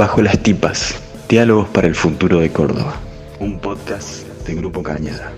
Bajo 0.00 0.22
las 0.22 0.38
tipas, 0.38 0.98
diálogos 1.28 1.68
para 1.68 1.86
el 1.86 1.94
futuro 1.94 2.40
de 2.40 2.50
Córdoba. 2.50 2.94
Un 3.38 3.58
podcast 3.58 4.26
de 4.46 4.54
Grupo 4.54 4.82
Cañada. 4.82 5.34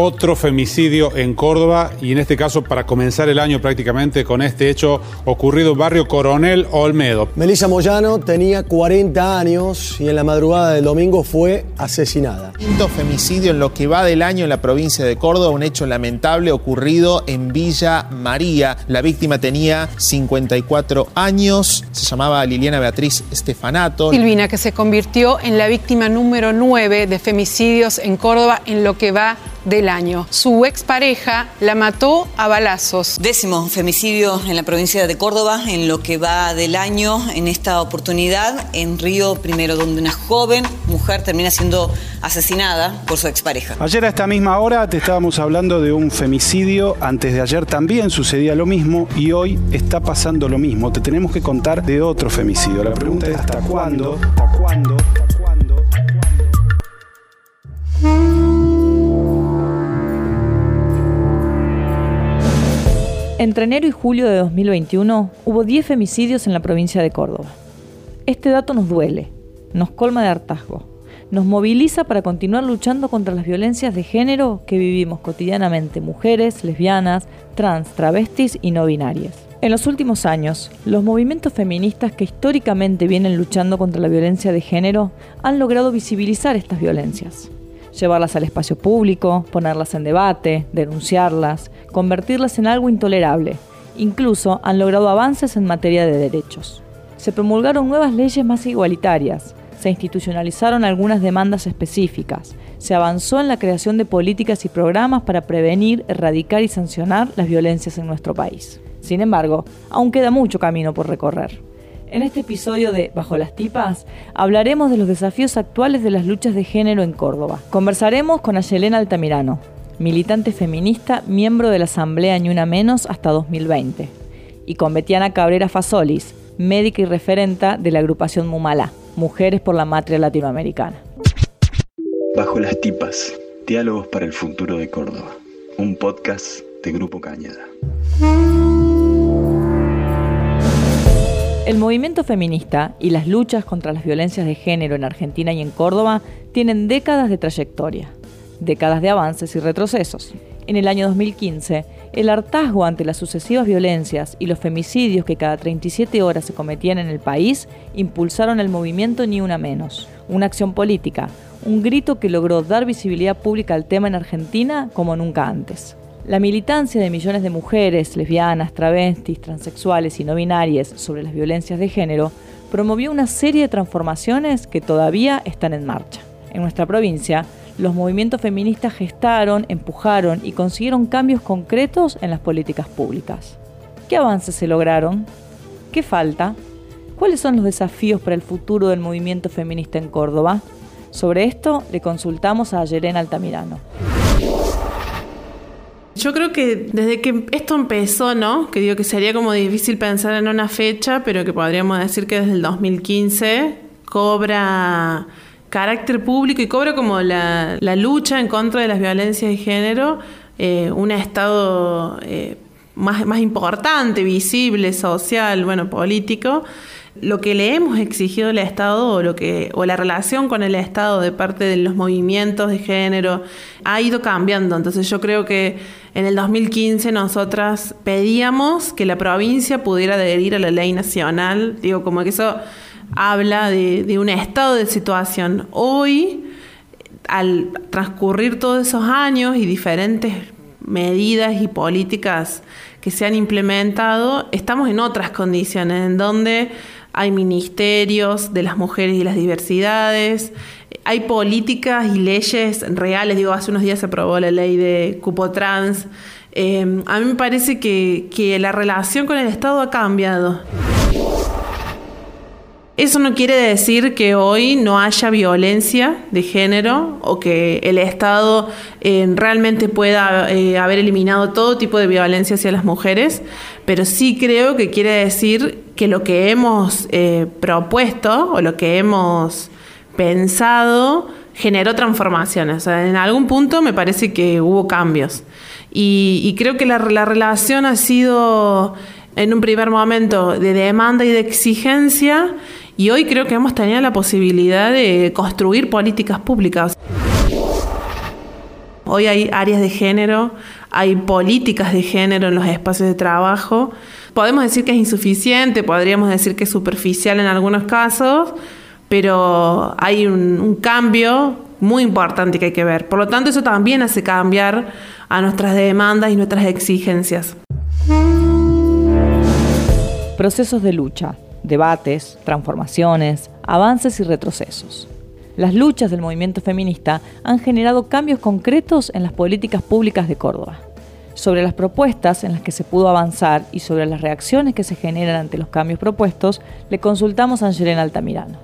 Otro 0.00 0.36
femicidio 0.36 1.16
en 1.16 1.34
Córdoba 1.34 1.90
y 2.00 2.12
en 2.12 2.18
este 2.18 2.36
caso 2.36 2.62
para 2.62 2.86
comenzar 2.86 3.28
el 3.28 3.40
año 3.40 3.60
prácticamente 3.60 4.22
con 4.22 4.42
este 4.42 4.70
hecho 4.70 5.00
ocurrido 5.24 5.72
en 5.72 5.78
barrio 5.78 6.06
Coronel 6.06 6.68
Olmedo. 6.70 7.28
Melissa 7.34 7.66
Moyano 7.66 8.20
tenía 8.20 8.62
40 8.62 9.40
años 9.40 10.00
y 10.00 10.08
en 10.08 10.14
la 10.14 10.22
madrugada 10.22 10.74
del 10.74 10.84
domingo 10.84 11.24
fue 11.24 11.66
asesinada. 11.78 12.52
Quinto 12.56 12.88
femicidio 12.88 13.50
en 13.50 13.58
lo 13.58 13.74
que 13.74 13.88
va 13.88 14.04
del 14.04 14.22
año 14.22 14.44
en 14.44 14.50
la 14.50 14.62
provincia 14.62 15.04
de 15.04 15.16
Córdoba, 15.16 15.50
un 15.50 15.64
hecho 15.64 15.84
lamentable 15.84 16.52
ocurrido 16.52 17.24
en 17.26 17.52
Villa 17.52 18.06
María. 18.10 18.76
La 18.86 19.02
víctima 19.02 19.38
tenía 19.38 19.88
54 19.96 21.08
años, 21.16 21.84
se 21.90 22.06
llamaba 22.06 22.46
Liliana 22.46 22.78
Beatriz 22.78 23.24
Estefanato. 23.32 24.12
Silvina, 24.12 24.46
que 24.46 24.58
se 24.58 24.70
convirtió 24.70 25.40
en 25.40 25.58
la 25.58 25.66
víctima 25.66 26.08
número 26.08 26.52
9 26.52 27.08
de 27.08 27.18
femicidios 27.18 27.98
en 27.98 28.16
Córdoba 28.16 28.62
en 28.64 28.84
lo 28.84 28.96
que 28.96 29.10
va 29.10 29.36
del 29.64 29.88
año. 29.88 30.26
Su 30.30 30.64
expareja 30.64 31.48
la 31.60 31.74
mató 31.74 32.28
a 32.36 32.48
balazos. 32.48 33.18
Décimo 33.20 33.68
femicidio 33.68 34.40
en 34.46 34.56
la 34.56 34.62
provincia 34.62 35.06
de 35.06 35.16
Córdoba 35.16 35.62
en 35.68 35.88
lo 35.88 36.00
que 36.02 36.18
va 36.18 36.54
del 36.54 36.76
año, 36.76 37.20
en 37.34 37.48
esta 37.48 37.80
oportunidad 37.80 38.68
en 38.72 38.98
Río 38.98 39.36
Primero, 39.36 39.76
donde 39.76 40.00
una 40.00 40.12
joven 40.12 40.64
mujer 40.86 41.22
termina 41.22 41.50
siendo 41.50 41.92
asesinada 42.22 43.02
por 43.06 43.18
su 43.18 43.28
expareja. 43.28 43.76
Ayer 43.80 44.04
a 44.04 44.08
esta 44.08 44.26
misma 44.26 44.58
hora 44.58 44.88
te 44.88 44.96
estábamos 44.96 45.38
hablando 45.38 45.80
de 45.80 45.92
un 45.92 46.10
femicidio, 46.10 46.96
antes 47.00 47.32
de 47.32 47.40
ayer 47.40 47.66
también 47.66 48.10
sucedía 48.10 48.54
lo 48.54 48.66
mismo 48.66 49.08
y 49.16 49.32
hoy 49.32 49.58
está 49.72 50.00
pasando 50.00 50.48
lo 50.48 50.58
mismo. 50.58 50.92
Te 50.92 51.00
tenemos 51.00 51.32
que 51.32 51.42
contar 51.42 51.84
de 51.84 52.02
otro 52.02 52.30
femicidio. 52.30 52.84
La 52.84 52.94
pregunta 52.94 53.26
es 53.26 53.36
¿hasta 53.36 53.60
cuándo? 53.60 54.18
¿Hasta 54.36 54.58
cuándo? 54.58 54.96
¿Hasta 54.96 55.16
cuándo? 55.16 55.27
Entre 63.38 63.62
enero 63.62 63.86
y 63.86 63.92
julio 63.92 64.28
de 64.28 64.38
2021 64.38 65.30
hubo 65.44 65.62
10 65.62 65.86
femicidios 65.86 66.48
en 66.48 66.52
la 66.52 66.58
provincia 66.58 67.00
de 67.00 67.12
Córdoba. 67.12 67.48
Este 68.26 68.50
dato 68.50 68.74
nos 68.74 68.88
duele, 68.88 69.28
nos 69.72 69.92
colma 69.92 70.24
de 70.24 70.28
hartazgo, 70.28 70.82
nos 71.30 71.44
moviliza 71.44 72.02
para 72.02 72.22
continuar 72.22 72.64
luchando 72.64 73.08
contra 73.08 73.36
las 73.36 73.46
violencias 73.46 73.94
de 73.94 74.02
género 74.02 74.62
que 74.66 74.76
vivimos 74.76 75.20
cotidianamente 75.20 76.00
mujeres, 76.00 76.64
lesbianas, 76.64 77.28
trans, 77.54 77.86
travestis 77.90 78.58
y 78.60 78.72
no 78.72 78.86
binarias. 78.86 79.36
En 79.60 79.70
los 79.70 79.86
últimos 79.86 80.26
años, 80.26 80.72
los 80.84 81.04
movimientos 81.04 81.52
feministas 81.52 82.10
que 82.10 82.24
históricamente 82.24 83.06
vienen 83.06 83.36
luchando 83.36 83.78
contra 83.78 84.00
la 84.00 84.08
violencia 84.08 84.50
de 84.50 84.60
género 84.60 85.12
han 85.44 85.60
logrado 85.60 85.92
visibilizar 85.92 86.56
estas 86.56 86.80
violencias 86.80 87.52
llevarlas 87.98 88.36
al 88.36 88.44
espacio 88.44 88.76
público, 88.76 89.44
ponerlas 89.50 89.94
en 89.94 90.04
debate, 90.04 90.66
denunciarlas, 90.72 91.70
convertirlas 91.92 92.58
en 92.58 92.66
algo 92.66 92.88
intolerable. 92.88 93.56
Incluso 93.96 94.60
han 94.62 94.78
logrado 94.78 95.08
avances 95.08 95.56
en 95.56 95.64
materia 95.64 96.06
de 96.06 96.16
derechos. 96.16 96.82
Se 97.16 97.32
promulgaron 97.32 97.88
nuevas 97.88 98.12
leyes 98.12 98.44
más 98.44 98.64
igualitarias, 98.66 99.54
se 99.80 99.90
institucionalizaron 99.90 100.84
algunas 100.84 101.20
demandas 101.20 101.66
específicas, 101.66 102.54
se 102.78 102.94
avanzó 102.94 103.40
en 103.40 103.48
la 103.48 103.58
creación 103.58 103.96
de 103.98 104.04
políticas 104.04 104.64
y 104.64 104.68
programas 104.68 105.22
para 105.22 105.42
prevenir, 105.42 106.04
erradicar 106.08 106.62
y 106.62 106.68
sancionar 106.68 107.28
las 107.36 107.48
violencias 107.48 107.98
en 107.98 108.06
nuestro 108.06 108.34
país. 108.34 108.80
Sin 109.00 109.20
embargo, 109.20 109.64
aún 109.90 110.12
queda 110.12 110.30
mucho 110.30 110.58
camino 110.58 110.94
por 110.94 111.08
recorrer. 111.08 111.60
En 112.10 112.22
este 112.22 112.40
episodio 112.40 112.92
de 112.92 113.10
Bajo 113.14 113.36
las 113.36 113.54
Tipas 113.54 114.06
hablaremos 114.32 114.90
de 114.90 114.96
los 114.96 115.06
desafíos 115.06 115.58
actuales 115.58 116.02
de 116.02 116.10
las 116.10 116.24
luchas 116.24 116.54
de 116.54 116.64
género 116.64 117.02
en 117.02 117.12
Córdoba. 117.12 117.60
Conversaremos 117.70 118.40
con 118.40 118.56
Ayelena 118.56 118.96
Altamirano, 118.96 119.58
militante 119.98 120.52
feminista, 120.52 121.22
miembro 121.26 121.68
de 121.68 121.78
la 121.78 121.84
Asamblea 121.84 122.38
Ni 122.38 122.48
Una 122.48 122.64
Menos 122.64 123.06
hasta 123.06 123.30
2020, 123.30 124.08
y 124.64 124.74
con 124.76 124.94
Betiana 124.94 125.34
Cabrera 125.34 125.68
Fasolis, 125.68 126.34
médica 126.56 127.02
y 127.02 127.04
referenta 127.04 127.76
de 127.76 127.90
la 127.90 127.98
agrupación 127.98 128.46
Mumala, 128.46 128.90
Mujeres 129.16 129.60
por 129.60 129.74
la 129.74 129.84
Matria 129.84 130.18
Latinoamericana. 130.18 130.96
Bajo 132.36 132.58
las 132.58 132.80
Tipas, 132.80 133.34
diálogos 133.66 134.06
para 134.06 134.24
el 134.24 134.32
futuro 134.32 134.78
de 134.78 134.88
Córdoba. 134.88 135.36
Un 135.76 135.94
podcast 135.96 136.60
de 136.82 136.92
Grupo 136.92 137.20
Cañada. 137.20 137.66
El 141.68 141.76
movimiento 141.76 142.24
feminista 142.24 142.94
y 142.98 143.10
las 143.10 143.26
luchas 143.26 143.62
contra 143.62 143.92
las 143.92 144.02
violencias 144.02 144.46
de 144.46 144.54
género 144.54 144.94
en 144.94 145.04
Argentina 145.04 145.52
y 145.52 145.60
en 145.60 145.70
Córdoba 145.70 146.22
tienen 146.52 146.88
décadas 146.88 147.28
de 147.28 147.36
trayectoria, 147.36 148.08
décadas 148.58 149.02
de 149.02 149.10
avances 149.10 149.54
y 149.54 149.60
retrocesos. 149.60 150.32
En 150.66 150.76
el 150.76 150.88
año 150.88 151.08
2015, 151.08 151.84
el 152.14 152.30
hartazgo 152.30 152.86
ante 152.86 153.04
las 153.04 153.18
sucesivas 153.18 153.66
violencias 153.66 154.38
y 154.38 154.46
los 154.46 154.58
femicidios 154.58 155.26
que 155.26 155.36
cada 155.36 155.58
37 155.58 156.22
horas 156.22 156.46
se 156.46 156.54
cometían 156.54 156.96
en 156.96 157.08
el 157.08 157.20
país 157.20 157.68
impulsaron 157.94 158.60
el 158.60 158.70
movimiento 158.70 159.26
Ni 159.26 159.42
Una 159.42 159.58
Menos, 159.58 160.08
una 160.30 160.46
acción 160.46 160.72
política, 160.72 161.28
un 161.66 161.82
grito 161.82 162.18
que 162.18 162.30
logró 162.30 162.62
dar 162.62 162.86
visibilidad 162.86 163.36
pública 163.36 163.74
al 163.74 163.84
tema 163.84 164.08
en 164.08 164.14
Argentina 164.14 164.88
como 164.94 165.16
nunca 165.16 165.46
antes. 165.46 165.98
La 166.28 166.40
militancia 166.40 167.00
de 167.00 167.08
millones 167.08 167.42
de 167.42 167.48
mujeres, 167.48 168.14
lesbianas, 168.14 168.74
travestis, 168.74 169.40
transexuales 169.40 170.20
y 170.20 170.24
no 170.24 170.34
binarias 170.34 170.92
sobre 170.96 171.22
las 171.22 171.32
violencias 171.32 171.78
de 171.78 171.88
género 171.88 172.32
promovió 172.70 173.10
una 173.10 173.26
serie 173.26 173.62
de 173.62 173.68
transformaciones 173.68 174.66
que 174.66 174.82
todavía 174.82 175.40
están 175.46 175.72
en 175.72 175.86
marcha. 175.86 176.20
En 176.52 176.60
nuestra 176.60 176.84
provincia, 176.84 177.46
los 177.78 177.94
movimientos 177.94 178.42
feministas 178.42 178.92
gestaron, 178.92 179.64
empujaron 179.70 180.42
y 180.44 180.52
consiguieron 180.52 181.06
cambios 181.06 181.40
concretos 181.40 182.18
en 182.20 182.28
las 182.28 182.40
políticas 182.40 182.88
públicas. 182.88 183.56
¿Qué 184.06 184.18
avances 184.18 184.54
se 184.54 184.66
lograron? 184.66 185.24
¿Qué 185.92 186.02
falta? 186.02 186.54
¿Cuáles 187.18 187.40
son 187.40 187.56
los 187.56 187.64
desafíos 187.64 188.20
para 188.20 188.34
el 188.34 188.42
futuro 188.42 188.88
del 188.88 189.00
movimiento 189.00 189.48
feminista 189.48 189.96
en 189.96 190.08
Córdoba? 190.08 190.60
Sobre 191.10 191.44
esto 191.44 191.84
le 191.90 192.02
consultamos 192.02 192.74
a 192.74 192.84
Yerena 192.84 193.20
Altamirano. 193.20 193.78
Yo 196.18 196.32
creo 196.32 196.52
que 196.52 196.88
desde 196.92 197.20
que 197.20 197.46
esto 197.52 197.76
empezó, 197.76 198.34
¿no? 198.34 198.70
Que 198.72 198.80
digo 198.80 198.96
que 198.96 199.04
sería 199.04 199.32
como 199.32 199.52
difícil 199.52 199.98
pensar 199.98 200.34
en 200.34 200.48
una 200.48 200.66
fecha, 200.68 201.22
pero 201.24 201.44
que 201.44 201.52
podríamos 201.52 201.98
decir 202.00 202.26
que 202.26 202.40
desde 202.40 202.54
el 202.54 202.62
2015 202.62 203.78
cobra 204.04 205.28
carácter 205.70 206.24
público 206.24 206.60
y 206.60 206.66
cobra 206.66 206.96
como 206.96 207.20
la, 207.20 207.78
lucha 207.96 208.40
en 208.40 208.48
contra 208.48 208.80
de 208.80 208.88
las 208.88 208.98
violencias 208.98 209.48
de 209.48 209.56
género 209.56 210.18
eh, 210.58 210.90
un 210.90 211.12
estado 211.12 212.18
eh, 212.22 212.56
más, 212.96 213.24
más 213.24 213.38
importante, 213.38 214.24
visible, 214.24 214.92
social, 214.92 215.64
bueno, 215.64 215.88
político 215.88 216.64
lo 217.20 217.40
que 217.40 217.54
le 217.54 217.74
hemos 217.74 217.98
exigido 217.98 218.50
al 218.50 218.58
Estado 218.58 219.12
o, 219.14 219.22
lo 219.22 219.34
que, 219.34 219.70
o 219.74 219.84
la 219.84 219.96
relación 219.96 220.48
con 220.48 220.62
el 220.62 220.74
Estado 220.74 221.20
de 221.20 221.32
parte 221.32 221.64
de 221.64 221.76
los 221.76 221.94
movimientos 221.94 222.70
de 222.70 222.78
género 222.78 223.42
ha 223.84 224.00
ido 224.00 224.20
cambiando. 224.22 224.76
Entonces 224.76 225.08
yo 225.08 225.20
creo 225.20 225.44
que 225.44 225.78
en 226.14 226.26
el 226.26 226.34
2015 226.34 227.12
nosotras 227.12 227.94
pedíamos 228.04 228.92
que 228.92 229.06
la 229.06 229.16
provincia 229.18 229.84
pudiera 229.84 230.14
adherir 230.14 230.54
a 230.54 230.58
la 230.58 230.70
ley 230.70 230.92
nacional. 230.92 231.76
Digo, 231.80 232.02
como 232.04 232.22
que 232.22 232.30
eso 232.30 232.56
habla 233.14 233.70
de, 233.70 234.04
de 234.04 234.18
un 234.18 234.28
estado 234.28 234.74
de 234.74 234.86
situación. 234.86 235.68
Hoy, 235.70 236.44
al 237.28 237.70
transcurrir 237.90 238.58
todos 238.58 238.86
esos 238.86 239.04
años 239.04 239.56
y 239.56 239.66
diferentes 239.66 240.34
medidas 240.80 241.60
y 241.60 241.68
políticas 241.68 242.62
que 243.00 243.10
se 243.10 243.26
han 243.26 243.34
implementado, 243.34 244.48
estamos 244.52 244.88
en 244.88 245.00
otras 245.00 245.30
condiciones, 245.30 246.06
en 246.06 246.16
donde 246.16 246.70
hay 247.18 247.32
ministerios 247.32 248.54
de 248.54 248.62
las 248.62 248.76
mujeres 248.76 249.16
y 249.16 249.24
las 249.24 249.34
diversidades, 249.34 250.52
hay 251.04 251.20
políticas 251.20 252.14
y 252.14 252.20
leyes 252.20 252.84
reales, 252.94 253.36
digo, 253.36 253.52
hace 253.52 253.72
unos 253.72 253.82
días 253.82 253.98
se 253.98 254.06
aprobó 254.06 254.38
la 254.38 254.52
ley 254.52 254.76
de 254.76 255.18
cupo 255.20 255.50
trans. 255.50 256.06
Eh, 256.52 257.02
a 257.06 257.18
mí 257.18 257.24
me 257.24 257.34
parece 257.34 257.80
que, 257.80 258.28
que 258.32 258.56
la 258.60 258.70
relación 258.70 259.26
con 259.26 259.36
el 259.36 259.48
Estado 259.48 259.80
ha 259.80 259.90
cambiado. 259.90 260.62
Eso 262.98 263.20
no 263.20 263.32
quiere 263.32 263.54
decir 263.54 264.16
que 264.16 264.34
hoy 264.34 264.74
no 264.74 264.98
haya 264.98 265.30
violencia 265.30 266.16
de 266.32 266.42
género 266.42 267.18
o 267.20 267.38
que 267.38 267.78
el 267.84 267.96
Estado 267.96 268.70
eh, 269.00 269.24
realmente 269.36 269.88
pueda 269.88 270.50
eh, 270.50 270.76
haber 270.78 270.98
eliminado 270.98 271.50
todo 271.52 271.78
tipo 271.78 271.96
de 271.96 272.08
violencia 272.08 272.54
hacia 272.56 272.72
las 272.72 272.84
mujeres, 272.84 273.40
pero 273.84 274.04
sí 274.04 274.36
creo 274.36 274.74
que 274.74 274.90
quiere 274.90 275.10
decir 275.10 275.84
que 275.94 276.08
lo 276.08 276.24
que 276.24 276.50
hemos 276.50 277.06
eh, 277.12 277.46
propuesto 277.60 278.50
o 278.54 278.60
lo 278.62 278.76
que 278.76 278.98
hemos 278.98 279.70
pensado 280.16 281.28
generó 281.54 281.94
transformaciones. 281.94 282.88
En 282.88 283.14
algún 283.14 283.46
punto 283.46 283.80
me 283.80 283.92
parece 283.92 284.32
que 284.32 284.60
hubo 284.60 284.88
cambios. 284.88 285.44
Y, 285.92 286.52
creo 286.58 286.76
que 286.76 286.84
la 286.84 286.98
relación 286.98 287.86
ha 287.86 287.94
sido 287.94 288.96
en 289.38 289.54
un 289.54 289.60
primer 289.60 289.88
momento 289.88 290.58
de 290.58 290.72
demanda 290.72 291.24
y 291.24 291.28
de 291.28 291.38
exigencia 291.38 292.56
y 292.98 293.10
hoy 293.10 293.26
creo 293.26 293.46
que 293.46 293.54
hemos 293.54 293.76
tenido 293.76 294.00
la 294.00 294.12
posibilidad 294.12 294.90
de 294.90 295.32
construir 295.32 295.88
políticas 295.88 296.40
públicas. 296.40 296.98
Hoy 299.04 299.28
hay 299.28 299.48
áreas 299.52 299.80
de 299.80 299.88
género, 299.88 300.50
hay 300.90 301.14
políticas 301.14 301.92
de 301.92 302.02
género 302.02 302.48
en 302.48 302.56
los 302.56 302.66
espacios 302.66 303.08
de 303.08 303.14
trabajo. 303.14 303.92
Podemos 304.34 304.64
decir 304.64 304.84
que 304.84 304.90
es 304.90 304.96
insuficiente, 304.96 305.84
podríamos 305.84 306.28
decir 306.28 306.56
que 306.56 306.64
es 306.64 306.70
superficial 306.70 307.38
en 307.38 307.46
algunos 307.46 307.84
casos, 307.84 308.52
pero 309.08 309.94
hay 309.96 310.26
un, 310.26 310.76
cambio 310.80 311.54
muy 311.78 312.02
importante 312.02 312.58
que 312.58 312.66
hay 312.66 312.72
que 312.72 312.82
ver. 312.82 313.08
Por 313.08 313.20
lo 313.20 313.28
tanto, 313.28 313.48
eso 313.50 313.62
también 313.62 314.02
hace 314.02 314.24
cambiar 314.24 314.92
a 315.28 315.40
nuestras 315.40 315.76
demandas 315.76 316.32
y 316.32 316.36
nuestras 316.36 316.64
exigencias. 316.64 317.56
Procesos 320.36 320.82
de 320.82 320.92
lucha, 320.92 321.36
debates, 321.68 322.38
transformaciones, 322.44 323.50
avances 323.62 324.18
y 324.18 324.24
retrocesos. 324.24 325.06
Las 325.56 325.74
luchas 325.74 326.10
del 326.10 326.20
movimiento 326.20 326.60
feminista 326.60 327.20
han 327.44 327.58
generado 327.58 328.08
cambios 328.08 328.38
concretos 328.38 329.10
en 329.14 329.22
las 329.22 329.32
políticas 329.32 329.82
públicas 329.82 330.28
de 330.28 330.36
Córdoba. 330.36 330.78
Sobre 331.34 331.62
las 331.62 331.74
propuestas 331.74 332.42
en 332.44 332.52
las 332.52 332.62
que 332.62 332.72
se 332.72 332.84
pudo 332.84 333.08
avanzar 333.08 333.64
y 333.70 333.80
sobre 333.80 334.06
las 334.06 334.20
reacciones 334.20 334.74
que 334.74 334.84
se 334.84 334.96
generan 334.96 335.36
ante 335.36 335.58
los 335.58 335.68
cambios 335.68 335.98
propuestos, 335.98 336.60
le 336.90 336.98
consultamos 336.98 337.62
a 337.62 337.66
Angelina 337.66 338.02
Altamirano. 338.02 338.56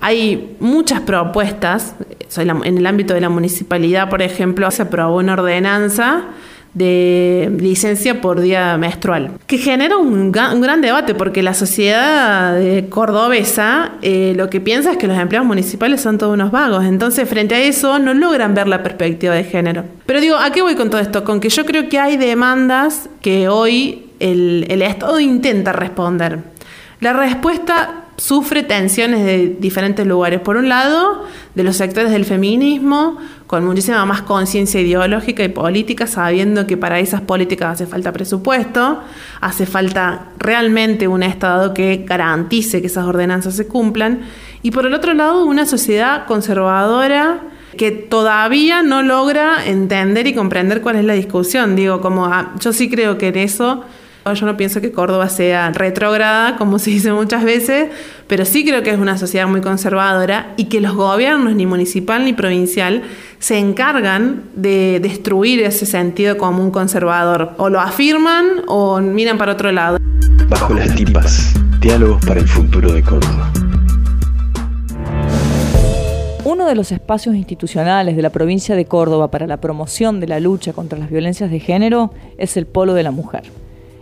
Hay 0.00 0.56
muchas 0.60 1.00
propuestas, 1.00 1.94
en 2.36 2.78
el 2.78 2.86
ámbito 2.86 3.14
de 3.14 3.20
la 3.20 3.28
municipalidad, 3.28 4.08
por 4.08 4.22
ejemplo, 4.22 4.70
se 4.70 4.82
aprobó 4.82 5.16
una 5.16 5.32
ordenanza 5.32 6.26
de 6.76 7.50
licencia 7.58 8.20
por 8.20 8.42
día 8.42 8.76
menstrual, 8.76 9.30
que 9.46 9.56
genera 9.56 9.96
un, 9.96 10.30
gran 10.30 10.82
debate 10.82 11.14
porque 11.14 11.42
la 11.42 11.54
sociedad 11.54 12.54
cordobesa 12.90 13.92
eh, 14.02 14.34
lo 14.36 14.50
que 14.50 14.60
piensa 14.60 14.92
es 14.92 14.98
que 14.98 15.06
los 15.06 15.18
empleados 15.18 15.48
municipales 15.48 16.02
son 16.02 16.18
todos 16.18 16.34
unos 16.34 16.50
vagos, 16.50 16.84
entonces 16.84 17.26
frente 17.26 17.54
a 17.54 17.60
eso 17.60 17.98
no 17.98 18.12
logran 18.12 18.54
ver 18.54 18.68
la 18.68 18.82
perspectiva 18.82 19.34
de 19.34 19.44
género. 19.44 19.84
Pero 20.04 20.20
digo, 20.20 20.36
¿a 20.36 20.50
qué 20.50 20.60
voy 20.60 20.74
con 20.74 20.90
todo 20.90 21.00
esto? 21.00 21.24
Con 21.24 21.40
que 21.40 21.48
yo 21.48 21.64
creo 21.64 21.88
que 21.88 21.98
hay 21.98 22.18
demandas 22.18 23.08
que 23.22 23.48
hoy 23.48 24.10
el, 24.20 24.66
el 24.68 24.82
Estado 24.82 25.18
intenta 25.18 25.72
responder. 25.72 26.40
La 27.00 27.14
respuesta 27.14 28.05
sufre 28.16 28.62
tensiones 28.62 29.24
de 29.24 29.56
diferentes 29.58 30.06
lugares. 30.06 30.40
Por 30.40 30.56
un 30.56 30.68
lado, 30.68 31.24
de 31.54 31.62
los 31.62 31.76
sectores 31.76 32.10
del 32.10 32.24
feminismo, 32.24 33.18
con 33.46 33.64
muchísima 33.64 34.04
más 34.06 34.22
conciencia 34.22 34.80
ideológica 34.80 35.44
y 35.44 35.48
política, 35.48 36.06
sabiendo 36.06 36.66
que 36.66 36.76
para 36.76 36.98
esas 36.98 37.20
políticas 37.20 37.74
hace 37.74 37.86
falta 37.86 38.12
presupuesto, 38.12 39.00
hace 39.40 39.66
falta 39.66 40.28
realmente 40.38 41.08
un 41.08 41.22
Estado 41.22 41.74
que 41.74 42.04
garantice 42.06 42.80
que 42.80 42.86
esas 42.88 43.04
ordenanzas 43.04 43.54
se 43.54 43.66
cumplan. 43.66 44.20
Y 44.62 44.70
por 44.70 44.86
el 44.86 44.94
otro 44.94 45.14
lado, 45.14 45.44
una 45.44 45.66
sociedad 45.66 46.26
conservadora 46.26 47.40
que 47.76 47.90
todavía 47.90 48.82
no 48.82 49.02
logra 49.02 49.66
entender 49.66 50.26
y 50.26 50.34
comprender 50.34 50.80
cuál 50.80 50.96
es 50.96 51.04
la 51.04 51.12
discusión. 51.12 51.76
Digo, 51.76 52.00
como 52.00 52.26
ah, 52.26 52.54
yo 52.58 52.72
sí 52.72 52.88
creo 52.88 53.18
que 53.18 53.28
en 53.28 53.36
eso 53.36 53.84
yo 54.34 54.46
no 54.46 54.56
pienso 54.56 54.80
que 54.80 54.92
Córdoba 54.92 55.28
sea 55.28 55.70
retrógrada, 55.70 56.56
como 56.56 56.78
se 56.78 56.90
dice 56.90 57.12
muchas 57.12 57.44
veces, 57.44 57.90
pero 58.26 58.44
sí 58.44 58.64
creo 58.64 58.82
que 58.82 58.90
es 58.90 58.98
una 58.98 59.18
sociedad 59.18 59.46
muy 59.46 59.60
conservadora 59.60 60.52
y 60.56 60.64
que 60.64 60.80
los 60.80 60.94
gobiernos, 60.94 61.54
ni 61.54 61.66
municipal 61.66 62.24
ni 62.24 62.32
provincial, 62.32 63.02
se 63.38 63.58
encargan 63.58 64.42
de 64.54 64.98
destruir 65.00 65.62
ese 65.62 65.86
sentido 65.86 66.36
común 66.36 66.70
conservador. 66.70 67.52
O 67.58 67.68
lo 67.68 67.80
afirman 67.80 68.46
o 68.66 69.00
miran 69.00 69.38
para 69.38 69.52
otro 69.52 69.70
lado. 69.70 69.98
Bajo 70.48 70.74
las 70.74 70.94
tipas, 70.94 71.54
diálogos 71.80 72.24
para 72.24 72.40
el 72.40 72.48
futuro 72.48 72.92
de 72.92 73.02
Córdoba. 73.02 73.50
Uno 76.44 76.66
de 76.66 76.76
los 76.76 76.92
espacios 76.92 77.34
institucionales 77.34 78.14
de 78.14 78.22
la 78.22 78.30
provincia 78.30 78.76
de 78.76 78.84
Córdoba 78.84 79.30
para 79.30 79.46
la 79.48 79.56
promoción 79.60 80.20
de 80.20 80.28
la 80.28 80.38
lucha 80.38 80.72
contra 80.72 80.98
las 80.98 81.10
violencias 81.10 81.50
de 81.50 81.58
género 81.58 82.12
es 82.38 82.56
el 82.56 82.66
Polo 82.66 82.94
de 82.94 83.02
la 83.02 83.10
Mujer 83.10 83.42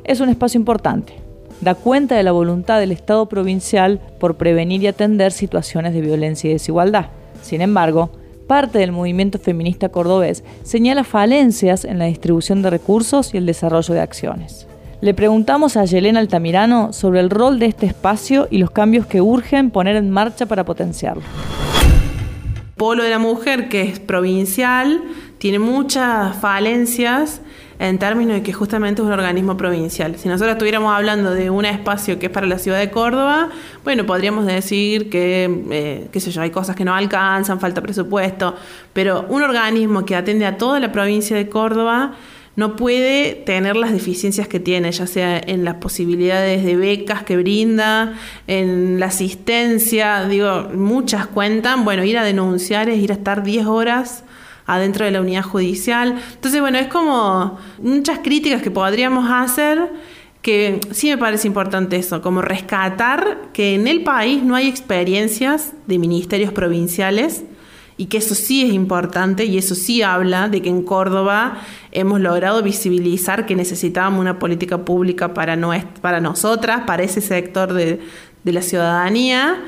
es 0.05 0.21
un 0.21 0.29
espacio 0.29 0.59
importante. 0.59 1.15
Da 1.61 1.75
cuenta 1.75 2.15
de 2.15 2.23
la 2.23 2.33
voluntad 2.33 2.79
del 2.79 2.93
Estado 2.93 3.27
provincial 3.27 4.01
por 4.21 4.37
prevenir 4.37 4.83
y 4.83 4.87
atender 4.87 5.33
situaciones 5.33 5.95
de 5.95 6.03
violencia 6.03 6.51
y 6.51 6.53
desigualdad. 6.53 7.07
Sin 7.43 7.63
embargo, 7.63 8.11
parte 8.47 8.79
del 8.79 8.93
movimiento 8.93 9.39
feminista 9.39 9.89
cordobés 9.89 10.45
señala 10.63 11.05
falencias 11.05 11.85
en 11.85 11.99
la 11.99 12.05
distribución 12.05 12.61
de 12.63 12.71
recursos 12.71 13.33
y 13.33 13.39
el 13.39 13.47
desarrollo 13.47 13.95
de 13.95 14.01
acciones. 14.01 14.67
Le 15.01 15.15
preguntamos 15.15 15.77
a 15.77 15.85
Yelena 15.85 16.21
Altamirano 16.21 16.93
sobre 16.93 17.21
el 17.21 17.31
rol 17.31 17.59
de 17.59 17.67
este 17.67 17.87
espacio 17.87 18.49
y 18.51 18.59
los 18.59 18.71
cambios 18.71 19.07
que 19.07 19.21
urgen 19.21 19.71
poner 19.71 19.97
en 19.97 20.11
marcha 20.11 20.47
para 20.47 20.65
potenciarlo. 20.65 21.23
Polo 22.77 23.05
de 23.05 23.11
la 23.11 23.19
Mujer, 23.19 23.69
que 23.69 23.83
es 23.83 24.01
provincial, 24.01 25.03
tiene 25.39 25.59
muchas 25.59 26.37
falencias 26.37 27.41
en 27.79 27.99
términos 27.99 28.35
de 28.35 28.43
que 28.43 28.53
justamente 28.53 29.03
es 29.03 29.07
un 29.07 29.13
organismo 29.13 29.57
provincial. 29.57 30.17
Si 30.17 30.29
nosotros 30.29 30.53
estuviéramos 30.53 30.95
hablando 30.95 31.33
de 31.33 31.51
un 31.51 31.65
espacio 31.65 32.19
que 32.19 32.27
es 32.27 32.33
para 32.33 32.47
la 32.47 32.59
ciudad 32.59 32.79
de 32.79 32.91
Córdoba, 32.91 33.51
bueno, 33.83 34.07
podríamos 34.07 34.47
decir 34.47 35.11
que, 35.11 35.65
eh, 35.71 36.09
qué 36.13 36.21
sé 36.21 36.31
yo, 36.31 36.43
hay 36.43 36.51
cosas 36.51 36.77
que 36.77 36.85
no 36.85 36.95
alcanzan, 36.95 37.61
falta 37.61 37.81
presupuesto, 37.83 38.55
pero 38.93 39.27
un 39.29 39.43
organismo 39.43 40.05
que 40.05 40.17
atiende 40.17 40.47
a 40.47 40.57
toda 40.57 40.81
la 40.81 40.93
provincia 40.93 41.37
de 41.37 41.49
Córdoba 41.49 42.15
no 42.57 42.77
puede 42.77 43.35
tener 43.35 43.75
las 43.75 43.93
deficiencias 43.93 44.47
que 44.47 44.61
tiene, 44.61 44.93
ya 44.93 45.07
sea 45.07 45.39
en 45.39 45.65
las 45.65 45.77
posibilidades 45.77 46.65
de 46.65 46.77
becas 46.77 47.25
que 47.25 47.37
brinda, 47.37 48.15
en 48.47 49.01
la 49.01 49.07
asistencia, 49.07 50.27
digo, 50.29 50.69
muchas 50.73 51.27
cuentan, 51.27 51.85
bueno, 51.85 52.05
ir 52.05 52.17
a 52.17 52.23
denunciar 52.23 52.89
es 52.89 52.99
ir 52.99 53.11
a 53.11 53.15
estar 53.15 53.43
10 53.43 53.67
horas 53.67 54.25
adentro 54.67 55.05
de 55.05 55.11
la 55.11 55.21
unidad 55.21 55.43
judicial. 55.43 56.21
Entonces, 56.35 56.61
bueno, 56.61 56.79
es 56.79 56.89
como 56.89 57.59
muchas 57.83 58.21
críticas 58.21 58.63
que 58.63 58.71
podríamos 58.71 59.31
hacer 59.31 59.91
que 60.45 60.79
sí 60.91 61.09
me 61.09 61.17
parece 61.17 61.49
importante 61.49 61.97
eso, 61.97 62.21
como 62.21 62.43
rescatar 62.43 63.49
que 63.55 63.75
en 63.75 63.89
el 63.89 64.05
país 64.05 64.43
no 64.43 64.55
hay 64.55 64.69
experiencias 64.69 65.73
de 65.87 65.99
ministerios 65.99 66.53
provinciales 66.53 67.45
y 67.97 68.07
que 68.07 68.19
eso 68.19 68.35
sí 68.35 68.63
es 68.63 68.75
importante 68.75 69.47
y 69.47 69.57
eso 69.57 69.75
sí 69.75 70.03
habla 70.03 70.51
de 70.51 70.61
que 70.61 70.69
en 70.69 70.83
Córdoba 70.83 71.63
hemos 71.93 72.21
logrado 72.21 72.63
visibilizar 72.63 73.47
que 73.47 73.57
necesitábamos 73.57 74.21
una 74.21 74.39
política 74.39 74.85
pública 74.85 75.33
para, 75.33 75.57
para 76.03 76.21
nosotras, 76.21 76.83
para 76.87 77.05
ese 77.05 77.23
sector 77.23 77.73
de, 77.73 78.01
de 78.43 78.53
la 78.53 78.61
ciudadanía 78.61 79.63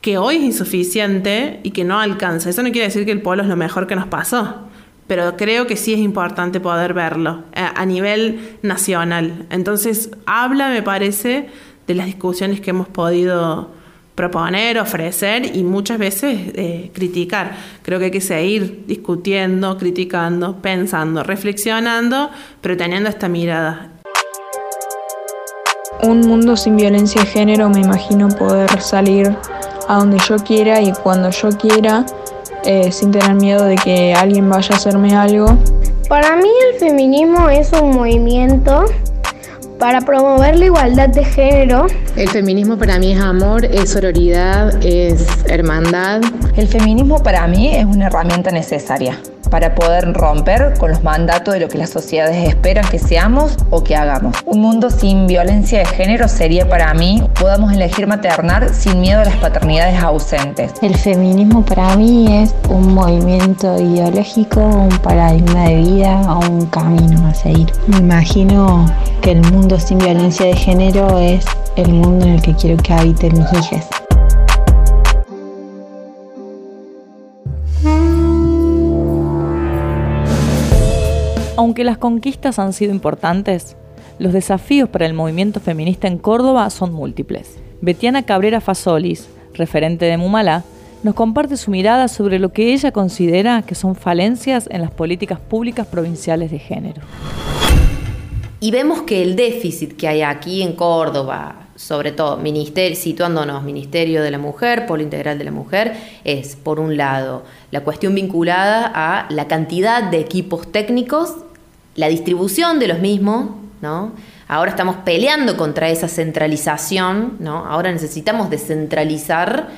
que 0.00 0.18
hoy 0.18 0.36
es 0.36 0.42
insuficiente 0.42 1.60
y 1.62 1.70
que 1.72 1.84
no 1.84 1.98
alcanza. 2.00 2.50
Eso 2.50 2.62
no 2.62 2.70
quiere 2.70 2.86
decir 2.86 3.04
que 3.04 3.12
el 3.12 3.22
pueblo 3.22 3.42
es 3.42 3.48
lo 3.48 3.56
mejor 3.56 3.86
que 3.86 3.96
nos 3.96 4.06
pasó, 4.06 4.68
pero 5.06 5.36
creo 5.36 5.66
que 5.66 5.76
sí 5.76 5.94
es 5.94 6.00
importante 6.00 6.60
poder 6.60 6.94
verlo 6.94 7.44
eh, 7.52 7.66
a, 7.74 7.86
nivel 7.86 8.56
nacional. 8.62 9.46
Entonces, 9.50 10.10
habla, 10.26 10.68
me 10.68 10.82
parece, 10.82 11.48
de 11.86 11.94
las 11.94 12.06
discusiones 12.06 12.60
que 12.60 12.70
hemos 12.70 12.88
podido 12.88 13.70
proponer, 14.14 14.78
ofrecer 14.80 15.56
y 15.56 15.62
muchas 15.62 15.98
veces 15.98 16.50
eh, 16.54 16.90
criticar. 16.92 17.56
Creo 17.82 17.98
que 17.98 18.06
hay 18.06 18.10
que 18.10 18.20
seguir 18.20 18.84
discutiendo, 18.86 19.78
criticando, 19.78 20.60
pensando, 20.60 21.22
reflexionando, 21.22 22.30
pero 22.60 22.76
teniendo 22.76 23.08
esta 23.08 23.28
mirada. 23.28 23.92
Un 26.02 26.20
mundo 26.20 26.56
sin 26.56 26.76
violencia 26.76 27.22
de 27.22 27.28
género 27.28 27.70
me 27.70 27.80
imagino 27.80 28.28
poder 28.28 28.80
salir 28.80 29.36
a 29.88 29.96
donde 29.96 30.18
yo 30.28 30.36
quiera 30.36 30.80
y 30.80 30.92
cuando 30.92 31.30
yo 31.30 31.48
quiera, 31.50 32.04
eh, 32.64 32.92
sin 32.92 33.10
tener 33.10 33.34
miedo 33.34 33.64
de 33.64 33.76
que 33.76 34.14
alguien 34.14 34.48
vaya 34.48 34.74
a 34.74 34.76
hacerme 34.76 35.16
algo. 35.16 35.56
Para 36.08 36.36
mí 36.36 36.50
el 36.72 36.78
feminismo 36.78 37.48
es 37.48 37.72
un 37.72 37.94
movimiento 37.94 38.84
para 39.78 40.00
promover 40.00 40.56
la 40.56 40.66
igualdad 40.66 41.08
de 41.08 41.24
género. 41.24 41.86
El 42.16 42.28
feminismo 42.28 42.76
para 42.76 42.98
mí 42.98 43.12
es 43.12 43.20
amor, 43.20 43.64
es 43.64 43.90
sororidad, 43.90 44.84
es 44.84 45.26
hermandad. 45.46 46.20
El 46.56 46.68
feminismo 46.68 47.22
para 47.22 47.46
mí 47.46 47.74
es 47.74 47.84
una 47.84 48.06
herramienta 48.06 48.50
necesaria 48.50 49.18
para 49.50 49.74
poder 49.74 50.12
romper 50.12 50.74
con 50.78 50.90
los 50.90 51.02
mandatos 51.02 51.54
de 51.54 51.60
lo 51.60 51.68
que 51.68 51.78
las 51.78 51.90
sociedades 51.90 52.48
esperan 52.48 52.88
que 52.88 52.98
seamos 52.98 53.56
o 53.70 53.82
que 53.82 53.96
hagamos. 53.96 54.36
Un 54.44 54.60
mundo 54.60 54.90
sin 54.90 55.26
violencia 55.26 55.80
de 55.80 55.86
género 55.86 56.28
sería 56.28 56.68
para 56.68 56.92
mí 56.94 57.22
podamos 57.38 57.72
elegir 57.72 58.06
maternar 58.06 58.72
sin 58.74 59.00
miedo 59.00 59.20
a 59.20 59.24
las 59.24 59.36
paternidades 59.36 60.02
ausentes. 60.02 60.72
El 60.82 60.96
feminismo 60.96 61.64
para 61.64 61.96
mí 61.96 62.42
es 62.42 62.54
un 62.68 62.94
movimiento 62.94 63.78
ideológico, 63.80 64.60
un 64.60 64.98
paradigma 64.98 65.64
de 65.64 65.76
vida 65.76 66.20
o 66.34 66.50
un 66.50 66.66
camino 66.66 67.26
a 67.26 67.34
seguir. 67.34 67.72
Me 67.86 67.98
imagino 67.98 68.86
que 69.20 69.32
el 69.32 69.42
mundo 69.52 69.78
sin 69.78 69.98
violencia 69.98 70.46
de 70.46 70.56
género 70.56 71.18
es 71.18 71.44
el 71.76 71.92
mundo 71.92 72.26
en 72.26 72.34
el 72.34 72.42
que 72.42 72.54
quiero 72.54 72.76
que 72.82 72.92
habiten 72.92 73.38
mis 73.38 73.52
hijas. 73.52 73.97
Aunque 81.58 81.82
las 81.82 81.98
conquistas 81.98 82.60
han 82.60 82.72
sido 82.72 82.92
importantes, 82.92 83.74
los 84.20 84.32
desafíos 84.32 84.88
para 84.88 85.06
el 85.06 85.12
movimiento 85.12 85.58
feminista 85.58 86.06
en 86.06 86.16
Córdoba 86.16 86.70
son 86.70 86.92
múltiples. 86.92 87.58
Betiana 87.80 88.22
Cabrera 88.22 88.60
Fasolis, 88.60 89.28
referente 89.54 90.04
de 90.04 90.16
Mumalá, 90.18 90.62
nos 91.02 91.16
comparte 91.16 91.56
su 91.56 91.72
mirada 91.72 92.06
sobre 92.06 92.38
lo 92.38 92.52
que 92.52 92.72
ella 92.72 92.92
considera 92.92 93.62
que 93.62 93.74
son 93.74 93.96
falencias 93.96 94.68
en 94.70 94.82
las 94.82 94.92
políticas 94.92 95.40
públicas 95.40 95.88
provinciales 95.88 96.52
de 96.52 96.60
género. 96.60 97.02
Y 98.60 98.70
vemos 98.70 99.02
que 99.02 99.24
el 99.24 99.34
déficit 99.34 99.96
que 99.96 100.06
hay 100.06 100.22
aquí 100.22 100.62
en 100.62 100.74
Córdoba, 100.74 101.70
sobre 101.74 102.12
todo 102.12 102.36
ministerio, 102.36 102.96
situándonos 102.96 103.64
Ministerio 103.64 104.22
de 104.22 104.30
la 104.30 104.38
Mujer, 104.38 104.86
Polo 104.86 105.02
Integral 105.02 105.38
de 105.38 105.44
la 105.44 105.50
Mujer, 105.50 105.96
es, 106.22 106.54
por 106.54 106.78
un 106.78 106.96
lado, 106.96 107.42
la 107.72 107.82
cuestión 107.82 108.14
vinculada 108.14 108.92
a 108.94 109.26
la 109.30 109.48
cantidad 109.48 110.04
de 110.04 110.20
equipos 110.20 110.70
técnicos, 110.70 111.34
la 111.98 112.08
distribución 112.08 112.78
de 112.78 112.86
los 112.86 113.00
mismos, 113.00 113.50
¿no? 113.82 114.12
Ahora 114.46 114.70
estamos 114.70 114.96
peleando 115.04 115.56
contra 115.56 115.90
esa 115.90 116.06
centralización, 116.06 117.34
¿no? 117.40 117.66
Ahora 117.66 117.90
necesitamos 117.90 118.50
descentralizar 118.50 119.70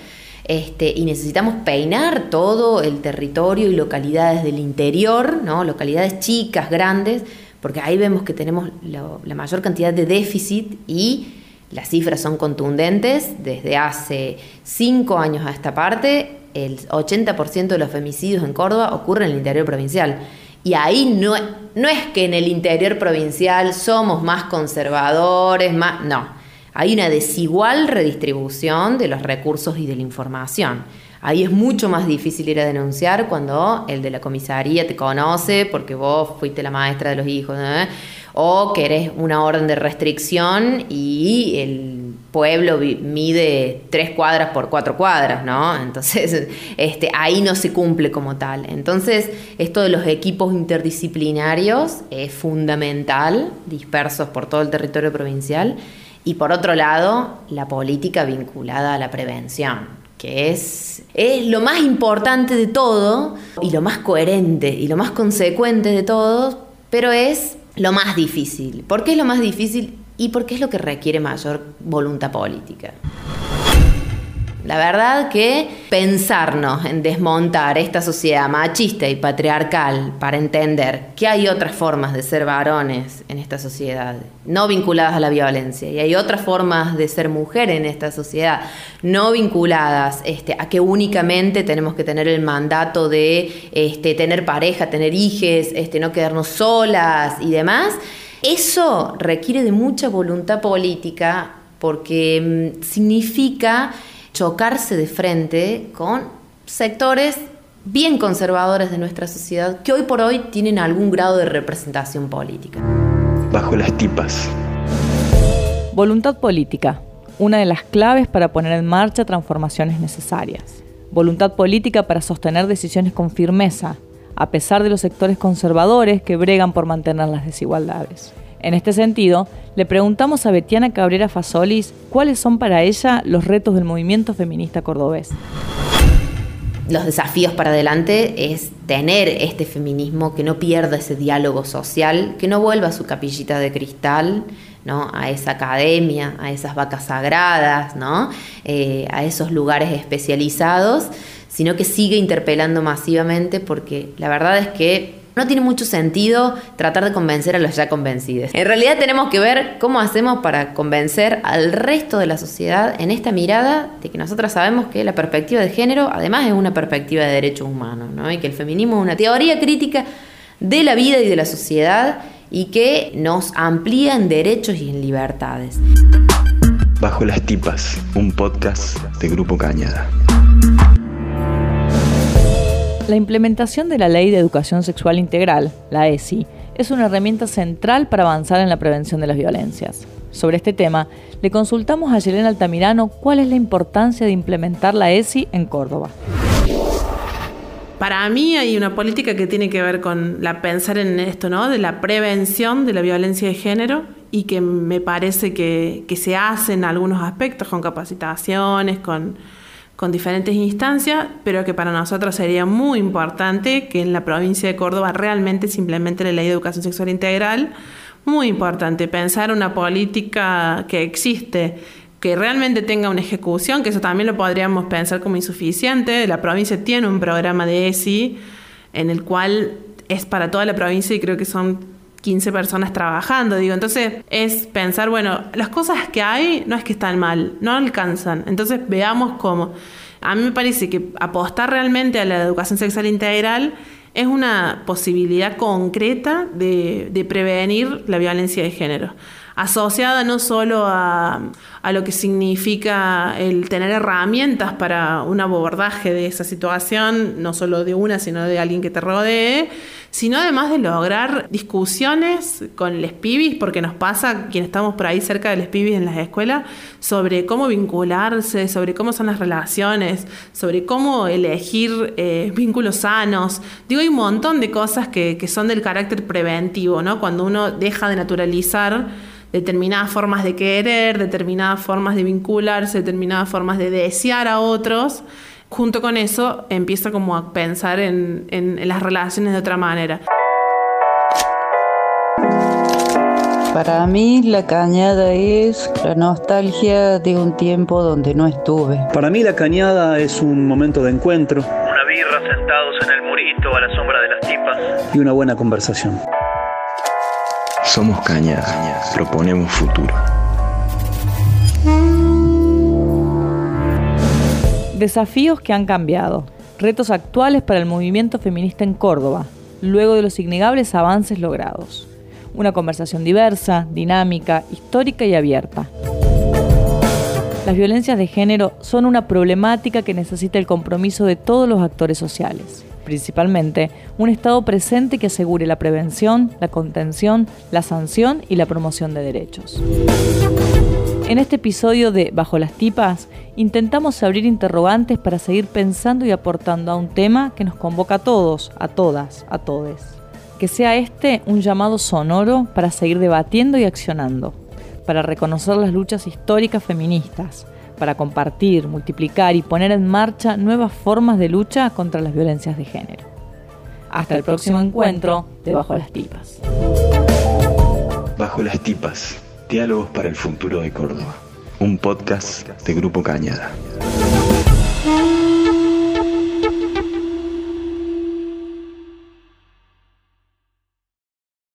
este, 0.45 0.93
y 0.95 1.07
necesitamos 1.07 1.55
peinar 1.65 2.25
todo 2.29 2.83
el 2.83 3.01
territorio 3.01 3.71
y 3.71 3.75
localidades 3.75 4.45
del 4.45 4.59
interior, 4.59 5.41
¿no? 5.43 5.65
Localidades 5.65 6.21
chicas, 6.21 6.71
grandes, 6.71 7.23
porque 7.63 7.81
ahí 7.81 7.97
vemos 7.97 8.23
que 8.23 8.35
tenemos 8.35 8.69
la 8.83 9.35
mayor 9.35 9.63
cantidad 9.63 9.95
de 9.95 10.05
déficit 10.05 10.79
y 10.87 11.35
las 11.71 11.89
cifras 11.89 12.21
son 12.21 12.37
contundentes. 12.37 13.43
Desde 13.43 13.79
hace 13.79 14.37
cinco 14.63 15.19
años 15.19 15.47
a 15.47 15.53
esta 15.53 15.73
parte, 15.73 16.37
el 16.53 16.79
80% 16.89 17.69
de 17.69 17.79
los 17.79 17.91
femicidios 17.91 18.45
en 18.45 18.53
Córdoba 18.53 18.95
ocurren 18.95 19.29
en 19.29 19.33
el 19.33 19.39
interior 19.39 19.65
provincial. 19.65 20.19
Y 20.63 20.75
ahí 20.75 21.07
no, 21.07 21.35
no 21.75 21.89
es 21.89 22.07
que 22.07 22.25
en 22.25 22.35
el 22.35 22.49
interior 22.49 22.99
provincial 22.99 23.73
somos 23.75 24.23
más 24.23 24.45
conservadores, 24.45 25.73
más... 25.73 26.05
No, 26.05 26.29
hay 26.75 26.95
una 26.95 27.09
desigual 27.09 27.89
redistribución 27.89 28.99
de 28.99 29.09
los 29.09 29.23
recursos 29.23 29.79
y 29.79 29.87
de 29.87 29.97
la 29.97 30.03
información. 30.03 30.85
Ahí 31.23 31.43
es 31.43 31.51
mucho 31.51 31.89
más 31.89 32.07
difícil 32.07 32.49
ir 32.49 32.61
a 32.61 32.65
denunciar 32.65 33.29
cuando 33.29 33.85
el 33.89 34.01
de 34.01 34.11
la 34.11 34.21
comisaría 34.21 34.87
te 34.87 34.97
conoce 34.97 35.67
porque 35.67 35.95
vos 35.95 36.31
fuiste 36.39 36.63
la 36.63 36.71
maestra 36.71 37.11
de 37.11 37.17
los 37.17 37.27
hijos, 37.27 37.59
¿eh? 37.61 37.89
o 38.33 38.73
querés 38.73 39.11
una 39.17 39.45
orden 39.45 39.67
de 39.67 39.75
restricción 39.75 40.87
y 40.89 41.59
el 41.59 42.00
pueblo 42.31 42.79
mide 42.79 43.83
tres 43.91 44.11
cuadras 44.11 44.51
por 44.51 44.69
cuatro 44.69 44.97
cuadras, 44.97 45.45
¿no? 45.45 45.77
Entonces, 45.77 46.49
este, 46.77 47.11
ahí 47.15 47.41
no 47.41 47.55
se 47.55 47.73
cumple 47.73 48.11
como 48.11 48.37
tal. 48.37 48.67
Entonces, 48.69 49.31
esto 49.59 49.83
de 49.83 49.89
los 49.89 50.07
equipos 50.07 50.53
interdisciplinarios 50.53 51.99
es 52.11 52.33
fundamental, 52.33 53.53
dispersos 53.67 54.29
por 54.29 54.47
todo 54.47 54.63
el 54.63 54.71
territorio 54.71 55.13
provincial. 55.13 55.77
Y 56.25 56.35
por 56.35 56.53
otro 56.53 56.75
lado, 56.75 57.39
la 57.49 57.67
política 57.67 58.25
vinculada 58.25 58.95
a 58.95 58.99
la 58.99 59.11
prevención 59.11 60.01
que 60.21 60.51
es, 60.51 61.03
es 61.15 61.47
lo 61.47 61.63
más 61.63 61.81
importante 61.81 62.55
de 62.55 62.67
todo 62.67 63.37
y 63.63 63.71
lo 63.71 63.81
más 63.81 63.99
coherente 63.99 64.69
y 64.69 64.87
lo 64.87 64.99
más 64.99 65.13
consecuente 65.13 65.89
de 65.89 66.03
todo, 66.03 66.67
pero 66.91 67.11
es 67.11 67.57
lo 67.77 67.91
más 67.93 68.17
difícil. 68.17 68.85
¿Por 68.87 69.03
qué 69.03 69.13
es 69.13 69.17
lo 69.17 69.25
más 69.25 69.41
difícil? 69.41 69.97
Y 70.21 70.29
porque 70.29 70.55
es 70.55 70.61
lo 70.61 70.69
que 70.69 70.77
requiere 70.77 71.19
mayor 71.19 71.63
voluntad 71.81 72.31
política. 72.31 72.93
La 74.67 74.77
verdad 74.77 75.31
que 75.31 75.67
pensarnos 75.89 76.85
en 76.85 77.03
desmontar 77.03 77.79
esta 77.79 78.03
sociedad 78.03 78.47
machista 78.47 79.09
y 79.09 79.17
patriarcal 79.17 80.13
para 80.21 80.37
entender 80.37 81.07
que 81.17 81.27
hay 81.27 81.49
otras 81.49 81.75
formas 81.75 82.13
de 82.13 82.23
ser 82.23 82.45
varones 82.45 83.25
en 83.29 83.39
esta 83.39 83.59
sociedad, 83.59 84.17
no 84.45 84.69
vinculadas 84.69 85.15
a 85.15 85.21
la 85.21 85.31
violencia, 85.31 85.89
y 85.89 85.99
hay 85.99 86.15
otras 86.15 86.43
formas 86.43 86.99
de 86.99 87.09
ser 87.09 87.31
mujer 87.31 87.71
en 87.71 87.87
esta 87.87 88.13
sociedad, 88.13 88.61
no 89.01 89.33
vinculadas 89.33 90.21
este, 90.27 90.55
a 90.59 90.69
que 90.69 90.81
únicamente 90.81 91.63
tenemos 91.63 91.95
que 91.95 92.05
tener 92.05 92.29
el 92.29 92.43
mandato 92.43 93.09
de 93.09 93.71
este, 93.73 94.13
tener 94.13 94.45
pareja, 94.45 94.91
tener 94.91 95.15
hijos, 95.15 95.69
este, 95.75 95.99
no 95.99 96.13
quedarnos 96.13 96.47
solas 96.47 97.37
y 97.41 97.51
demás, 97.51 97.95
eso 98.43 99.15
requiere 99.19 99.63
de 99.63 99.73
mucha 99.73 100.09
voluntad 100.09 100.61
política 100.61 101.57
porque 101.79 102.75
mm, 102.79 102.83
significa 102.83 103.93
chocarse 104.33 104.97
de 104.97 105.07
frente 105.07 105.91
con 105.97 106.23
sectores 106.67 107.37
bien 107.85 108.19
conservadores 108.19 108.91
de 108.91 108.99
nuestra 108.99 109.27
sociedad 109.27 109.83
que 109.83 109.93
hoy 109.93 110.03
por 110.03 110.21
hoy 110.21 110.41
tienen 110.51 110.79
algún 110.79 111.11
grado 111.11 111.37
de 111.37 111.47
representación 111.47 112.29
política. 112.29 112.81
Bajo 113.53 113.77
las 113.77 113.97
tipas. 113.97 114.49
Voluntad 115.95 116.39
política, 116.39 117.01
una 117.39 117.59
de 117.59 117.65
las 117.65 117.83
claves 117.83 118.29
para 118.29 118.53
poner 118.53 118.73
en 118.73 118.87
marcha 118.87 119.25
transformaciones 119.25 120.01
necesarias. 120.01 120.83
Voluntad 121.11 121.55
política 121.55 122.07
para 122.07 122.21
sostener 122.21 122.67
decisiones 122.69 123.13
con 123.13 123.31
firmeza, 123.31 123.97
a 124.37 124.51
pesar 124.51 124.83
de 124.83 124.91
los 124.91 125.01
sectores 125.01 125.39
conservadores 125.39 126.23
que 126.23 126.37
bregan 126.37 126.73
por 126.73 126.87
mantener 126.87 127.29
las 127.29 127.45
desigualdades. 127.45 128.33
En 128.63 128.75
este 128.75 128.93
sentido, 128.93 129.49
le 129.75 129.87
preguntamos 129.87 130.45
a 130.45 130.51
Betiana 130.51 130.93
Cabrera 130.93 131.29
Fasolis 131.29 131.95
cuáles 132.11 132.39
son 132.39 132.59
para 132.59 132.83
ella 132.83 133.23
los 133.25 133.47
retos 133.47 133.75
del 133.75 133.85
movimiento 133.85 134.35
feminista 134.35 134.83
cordobés. 134.83 135.31
Los 136.91 137.05
desafíos 137.05 137.53
para 137.53 137.71
adelante 137.71 138.53
es 138.53 138.71
tener 138.87 139.29
este 139.29 139.65
feminismo 139.65 140.35
que 140.35 140.43
no 140.43 140.59
pierda 140.59 140.97
ese 140.97 141.15
diálogo 141.15 141.65
social, 141.65 142.35
que 142.37 142.49
no 142.49 142.61
vuelva 142.61 142.89
a 142.89 142.93
su 142.93 143.07
capillita 143.07 143.61
de 143.61 143.71
cristal, 143.71 144.45
¿no? 144.85 145.09
a 145.15 145.31
esa 145.31 145.53
academia, 145.53 146.35
a 146.41 146.51
esas 146.51 146.75
vacas 146.75 147.05
sagradas, 147.05 147.95
¿no? 147.95 148.31
Eh, 148.65 149.07
a 149.13 149.25
esos 149.25 149.53
lugares 149.53 149.93
especializados, 149.93 151.07
sino 151.61 151.77
que 151.77 151.85
sigue 151.85 152.17
interpelando 152.17 152.81
masivamente 152.81 153.61
porque 153.61 154.15
la 154.17 154.31
verdad 154.31 154.57
es 154.57 154.69
que 154.69 155.17
no 155.37 155.47
tiene 155.47 155.61
mucho 155.61 155.85
sentido 155.85 156.55
tratar 156.77 157.05
de 157.05 157.13
convencer 157.13 157.55
a 157.55 157.59
los 157.59 157.77
ya 157.77 157.91
convencidos. 157.91 158.53
En 158.55 158.67
realidad 158.67 158.97
tenemos 158.99 159.29
que 159.29 159.41
ver 159.41 159.77
cómo 159.79 160.01
hacemos 160.01 160.39
para 160.39 160.73
convencer 160.73 161.41
al 161.43 161.73
resto 161.73 162.17
de 162.17 162.27
la 162.27 162.39
sociedad 162.39 162.99
en 162.99 163.11
esta 163.11 163.31
mirada 163.31 163.91
de 164.01 164.09
que 164.09 164.17
nosotras 164.17 164.55
sabemos 164.55 164.87
que 164.87 165.05
la 165.05 165.15
perspectiva 165.15 165.61
de 165.61 165.69
género 165.69 166.09
además 166.11 166.47
es 166.47 166.55
una 166.55 166.73
perspectiva 166.73 167.25
de 167.25 167.33
derechos 167.33 167.69
humanos, 167.69 168.09
¿no? 168.11 168.33
y 168.33 168.39
que 168.39 168.47
el 168.47 168.55
feminismo 168.55 168.97
es 168.97 169.03
una 169.03 169.17
teoría 169.17 169.61
crítica 169.61 170.07
de 170.61 170.83
la 170.83 170.95
vida 170.95 171.19
y 171.19 171.29
de 171.29 171.37
la 171.37 171.45
sociedad 171.45 172.21
y 172.51 172.71
que 172.71 173.13
nos 173.15 173.53
amplía 173.55 174.17
en 174.17 174.31
derechos 174.31 174.77
y 174.77 174.89
en 174.89 175.03
libertades. 175.03 175.79
Bajo 177.03 177.27
las 177.27 177.43
tipas, 177.43 177.99
un 178.15 178.33
podcast 178.33 178.97
de 179.21 179.29
Grupo 179.29 179.59
Cañada. 179.59 180.09
La 183.11 183.17
implementación 183.17 183.89
de 183.89 183.99
la 183.99 184.09
Ley 184.09 184.31
de 184.31 184.39
Educación 184.39 184.85
Sexual 184.85 185.19
Integral, 185.19 185.73
la 185.91 186.07
ESI, 186.07 186.47
es 186.77 186.93
una 186.93 187.07
herramienta 187.07 187.49
central 187.49 188.09
para 188.09 188.23
avanzar 188.23 188.61
en 188.61 188.69
la 188.69 188.79
prevención 188.79 189.21
de 189.21 189.27
las 189.27 189.37
violencias. 189.37 190.07
Sobre 190.31 190.59
este 190.59 190.73
tema, 190.73 191.09
le 191.43 191.51
consultamos 191.51 192.13
a 192.13 192.21
Yelena 192.21 192.47
Altamirano 192.47 193.09
cuál 193.09 193.41
es 193.41 193.49
la 193.49 193.57
importancia 193.57 194.27
de 194.27 194.31
implementar 194.31 194.95
la 194.95 195.11
ESI 195.11 195.49
en 195.51 195.67
Córdoba. 195.67 196.11
Para 197.99 198.29
mí 198.29 198.57
hay 198.57 198.77
una 198.77 198.95
política 198.95 199.35
que 199.35 199.49
tiene 199.49 199.69
que 199.69 199.83
ver 199.83 200.01
con 200.01 200.37
la 200.41 200.63
pensar 200.63 200.97
en 200.97 201.19
esto, 201.19 201.51
¿no? 201.51 201.69
De 201.69 201.79
la 201.79 202.01
prevención 202.01 202.87
de 202.87 202.93
la 202.93 203.01
violencia 203.01 203.49
de 203.49 203.55
género 203.55 204.05
y 204.31 204.45
que 204.45 204.61
me 204.61 205.01
parece 205.01 205.53
que, 205.53 206.05
que 206.07 206.15
se 206.15 206.37
hace 206.37 206.75
en 206.75 206.85
algunos 206.85 207.21
aspectos, 207.25 207.67
con 207.67 207.81
capacitaciones, 207.81 209.01
con, 209.01 209.37
con 210.01 210.13
diferentes 210.13 210.55
instancias, 210.55 211.27
pero 211.45 211.63
que 211.63 211.75
para 211.75 211.93
nosotros 211.93 212.35
sería 212.35 212.65
muy 212.65 212.99
importante 212.99 213.87
que 213.89 214.01
en 214.01 214.15
la 214.15 214.25
provincia 214.25 214.67
de 214.67 214.75
Córdoba 214.75 215.13
realmente 215.13 215.69
se 215.69 215.79
implemente 215.79 216.25
la 216.25 216.33
ley 216.33 216.47
de 216.47 216.53
educación 216.53 216.83
sexual 216.83 217.11
integral. 217.11 217.75
Muy 218.25 218.49
importante 218.49 219.09
pensar 219.09 219.53
una 219.53 219.75
política 219.75 220.87
que 220.89 221.03
existe, 221.03 221.81
que 222.19 222.35
realmente 222.35 222.81
tenga 222.81 223.11
una 223.11 223.21
ejecución, 223.21 223.83
que 223.83 223.91
eso 223.91 224.01
también 224.01 224.27
lo 224.27 224.39
podríamos 224.39 224.87
pensar 224.87 225.21
como 225.21 225.37
insuficiente. 225.37 226.27
La 226.27 226.41
provincia 226.41 226.83
tiene 226.83 227.07
un 227.07 227.21
programa 227.21 227.67
de 227.67 227.89
ESI 227.89 228.39
en 228.95 229.11
el 229.11 229.23
cual 229.23 229.73
es 230.09 230.25
para 230.25 230.51
toda 230.51 230.65
la 230.65 230.75
provincia 230.75 231.15
y 231.15 231.21
creo 231.21 231.37
que 231.37 231.45
son 231.45 231.79
15 232.21 232.53
personas 232.53 232.93
trabajando, 232.93 233.57
digo, 233.57 233.75
entonces 233.75 234.25
es 234.31 234.67
pensar, 234.67 235.11
bueno, 235.11 235.45
las 235.55 235.69
cosas 235.69 236.09
que 236.09 236.23
hay 236.23 236.65
no 236.67 236.77
es 236.77 236.85
que 236.85 236.93
están 236.93 237.19
mal, 237.19 237.55
no 237.61 237.73
alcanzan, 237.73 238.45
entonces 238.47 238.81
veamos 238.89 239.39
cómo. 239.39 239.73
A 240.21 240.35
mí 240.35 240.43
me 240.43 240.53
parece 240.53 240.91
que 240.91 241.13
apostar 241.19 241.71
realmente 241.71 242.21
a 242.21 242.25
la 242.25 242.43
educación 242.43 242.79
sexual 242.79 243.07
integral 243.07 243.75
es 244.13 244.27
una 244.27 244.83
posibilidad 244.87 245.57
concreta 245.57 246.47
de, 246.53 247.09
de 247.11 247.25
prevenir 247.25 248.05
la 248.07 248.19
violencia 248.19 248.63
de 248.63 248.71
género 248.71 249.15
asociada 249.61 250.25
no 250.25 250.39
solo 250.39 250.87
a, 250.87 251.53
a, 251.83 251.93
lo 251.93 252.03
que 252.03 252.13
significa 252.13 253.35
el 253.39 253.69
tener 253.69 253.91
herramientas 253.91 254.73
para 254.73 255.23
un 255.23 255.39
abordaje 255.39 256.15
de 256.15 256.25
esa 256.25 256.45
situación, 256.45 257.43
no 257.43 257.53
solo 257.53 257.85
de 257.85 257.93
una, 257.95 258.19
sino 258.19 258.43
de 258.45 258.59
alguien 258.59 258.81
que 258.81 258.89
te 258.89 259.03
rodee, 259.03 259.69
sino 260.11 260.39
además 260.39 260.71
de 260.71 260.79
lograr 260.79 261.49
discusiones 261.51 262.65
con 262.75 263.01
los 263.01 263.13
pibis, 263.13 263.55
porque 263.55 263.81
nos 263.81 263.95
pasa, 263.95 264.49
quienes 264.49 264.69
estamos 264.69 264.95
por 264.95 265.07
ahí 265.07 265.21
cerca 265.21 265.51
de 265.51 265.57
los 265.57 265.69
pibis 265.69 265.95
en 265.95 266.05
las 266.05 266.17
escuelas, 266.17 266.65
sobre 266.99 267.47
cómo 267.47 267.69
vincularse, 267.69 268.69
sobre 268.69 268.95
cómo 268.95 269.13
son 269.13 269.27
las 269.27 269.39
relaciones, 269.39 270.27
sobre 270.53 270.85
cómo 270.85 271.29
elegir 271.29 272.15
eh, 272.17 272.53
vínculos 272.55 272.97
sanos. 272.97 273.63
Digo, 273.89 274.01
hay 274.01 274.09
un 274.09 274.17
montón 274.17 274.61
de 274.61 274.71
cosas 274.71 275.09
que, 275.09 275.37
que 275.39 275.49
son 275.49 275.69
del 275.69 275.81
carácter 275.81 276.27
preventivo, 276.27 277.03
¿no? 277.03 277.21
Cuando 277.21 277.45
uno 277.45 277.71
deja 277.71 278.09
de 278.09 278.17
naturalizar 278.17 279.09
determinadas 279.53 280.11
formas 280.11 280.45
de 280.45 280.55
querer, 280.55 281.19
determinadas 281.19 281.81
formas 281.81 282.15
de 282.15 282.25
vincularse, 282.25 282.99
determinadas 282.99 283.49
formas 283.49 283.79
de 283.79 283.91
desear 283.91 284.47
a 284.49 284.61
otros, 284.61 285.23
junto 285.71 286.03
con 286.03 286.17
eso 286.19 286.67
empieza 286.69 287.11
como 287.11 287.37
a 287.37 287.53
pensar 287.53 287.99
en, 288.01 288.47
en 288.51 288.87
las 288.87 289.03
relaciones 289.03 289.53
de 289.55 289.59
otra 289.59 289.77
manera. 289.79 290.21
Para 293.73 294.05
mí 294.09 294.43
la 294.43 294.67
cañada 294.67 295.33
es 295.33 295.91
la 296.05 296.17
nostalgia 296.17 297.21
de 297.21 297.37
un 297.37 297.57
tiempo 297.57 298.03
donde 298.03 298.35
no 298.35 298.49
estuve. 298.49 298.99
Para 299.15 299.31
mí 299.31 299.45
la 299.45 299.55
cañada 299.55 300.19
es 300.19 300.43
un 300.43 300.67
momento 300.67 301.05
de 301.05 301.13
encuentro. 301.13 301.61
Una 301.63 302.05
birra 302.05 302.41
sentados 302.41 302.97
en 303.05 303.11
el 303.13 303.23
murito 303.23 303.75
a 303.75 303.81
la 303.81 303.95
sombra 303.95 304.21
de 304.23 304.29
las 304.29 304.41
tipas. 304.41 305.15
Y 305.15 305.21
una 305.21 305.33
buena 305.33 305.55
conversación. 305.55 306.21
Somos 307.85 308.21
Cañada, 308.23 309.03
proponemos 309.15 309.71
futuro. 309.71 310.13
Desafíos 315.01 315.63
que 315.63 315.73
han 315.73 315.87
cambiado. 315.87 316.45
Retos 316.79 317.09
actuales 317.09 317.63
para 317.63 317.81
el 317.81 317.87
movimiento 317.87 318.39
feminista 318.39 318.85
en 318.85 318.93
Córdoba, 318.93 319.47
luego 319.81 320.13
de 320.13 320.21
los 320.21 320.39
innegables 320.39 320.95
avances 320.95 321.39
logrados. 321.39 322.07
Una 322.53 322.73
conversación 322.73 323.25
diversa, 323.25 323.87
dinámica, 323.91 324.63
histórica 324.71 325.25
y 325.25 325.35
abierta. 325.35 325.89
Las 327.65 327.75
violencias 327.75 328.19
de 328.19 328.27
género 328.27 328.73
son 328.83 329.07
una 329.07 329.27
problemática 329.27 330.03
que 330.03 330.13
necesita 330.13 330.59
el 330.59 330.67
compromiso 330.67 331.25
de 331.25 331.37
todos 331.37 331.67
los 331.67 331.81
actores 331.81 332.19
sociales 332.19 332.85
principalmente 333.03 333.91
un 334.19 334.29
Estado 334.29 334.63
presente 334.65 335.19
que 335.19 335.27
asegure 335.27 335.67
la 335.67 335.81
prevención, 335.81 336.53
la 336.61 336.69
contención, 336.69 337.49
la 337.73 337.83
sanción 337.83 338.43
y 338.49 338.55
la 338.55 338.67
promoción 338.67 339.15
de 339.15 339.23
derechos. 339.23 339.83
En 341.31 341.39
este 341.39 341.55
episodio 341.55 342.11
de 342.11 342.33
Bajo 342.35 342.59
las 342.59 342.73
Tipas, 342.73 343.29
intentamos 343.55 344.21
abrir 344.25 344.45
interrogantes 344.45 345.17
para 345.17 345.39
seguir 345.39 345.67
pensando 345.67 346.27
y 346.27 346.33
aportando 346.33 346.91
a 346.91 346.97
un 346.97 347.07
tema 347.07 347.53
que 347.55 347.63
nos 347.63 347.77
convoca 347.77 348.17
a 348.17 348.19
todos, 348.19 348.73
a 348.81 348.89
todas, 348.89 349.47
a 349.49 349.59
todes. 349.59 350.03
Que 350.59 350.67
sea 350.67 350.97
este 350.97 351.41
un 351.47 351.61
llamado 351.61 351.99
sonoro 351.99 352.67
para 352.75 352.91
seguir 352.91 353.21
debatiendo 353.21 353.79
y 353.79 353.85
accionando, 353.85 354.55
para 355.07 355.23
reconocer 355.23 355.77
las 355.77 355.93
luchas 355.93 356.27
históricas 356.27 356.83
feministas, 356.83 357.65
para 357.97 358.17
compartir, 358.17 358.89
multiplicar 358.89 359.55
y 359.55 359.63
poner 359.63 359.93
en 359.93 360.09
marcha 360.09 360.57
nuevas 360.57 360.93
formas 360.93 361.39
de 361.39 361.49
lucha 361.49 361.91
contra 361.91 362.21
las 362.21 362.35
violencias 362.35 362.77
de 362.77 362.87
género. 362.87 363.25
Hasta 364.11 364.35
el 364.35 364.43
próximo 364.43 364.81
encuentro 364.81 365.47
de 365.65 365.75
Bajo 365.75 365.95
las 365.97 366.11
Tipas. 366.11 366.59
Bajo 368.37 368.65
las 368.65 368.81
Tipas, 368.81 369.41
Diálogos 369.71 370.11
para 370.11 370.29
el 370.29 370.35
Futuro 370.35 370.81
de 370.81 370.91
Córdoba, 370.91 371.37
un 371.79 371.97
podcast 371.97 372.69
de 372.85 372.93
Grupo 372.93 373.23
Cañada. 373.23 373.71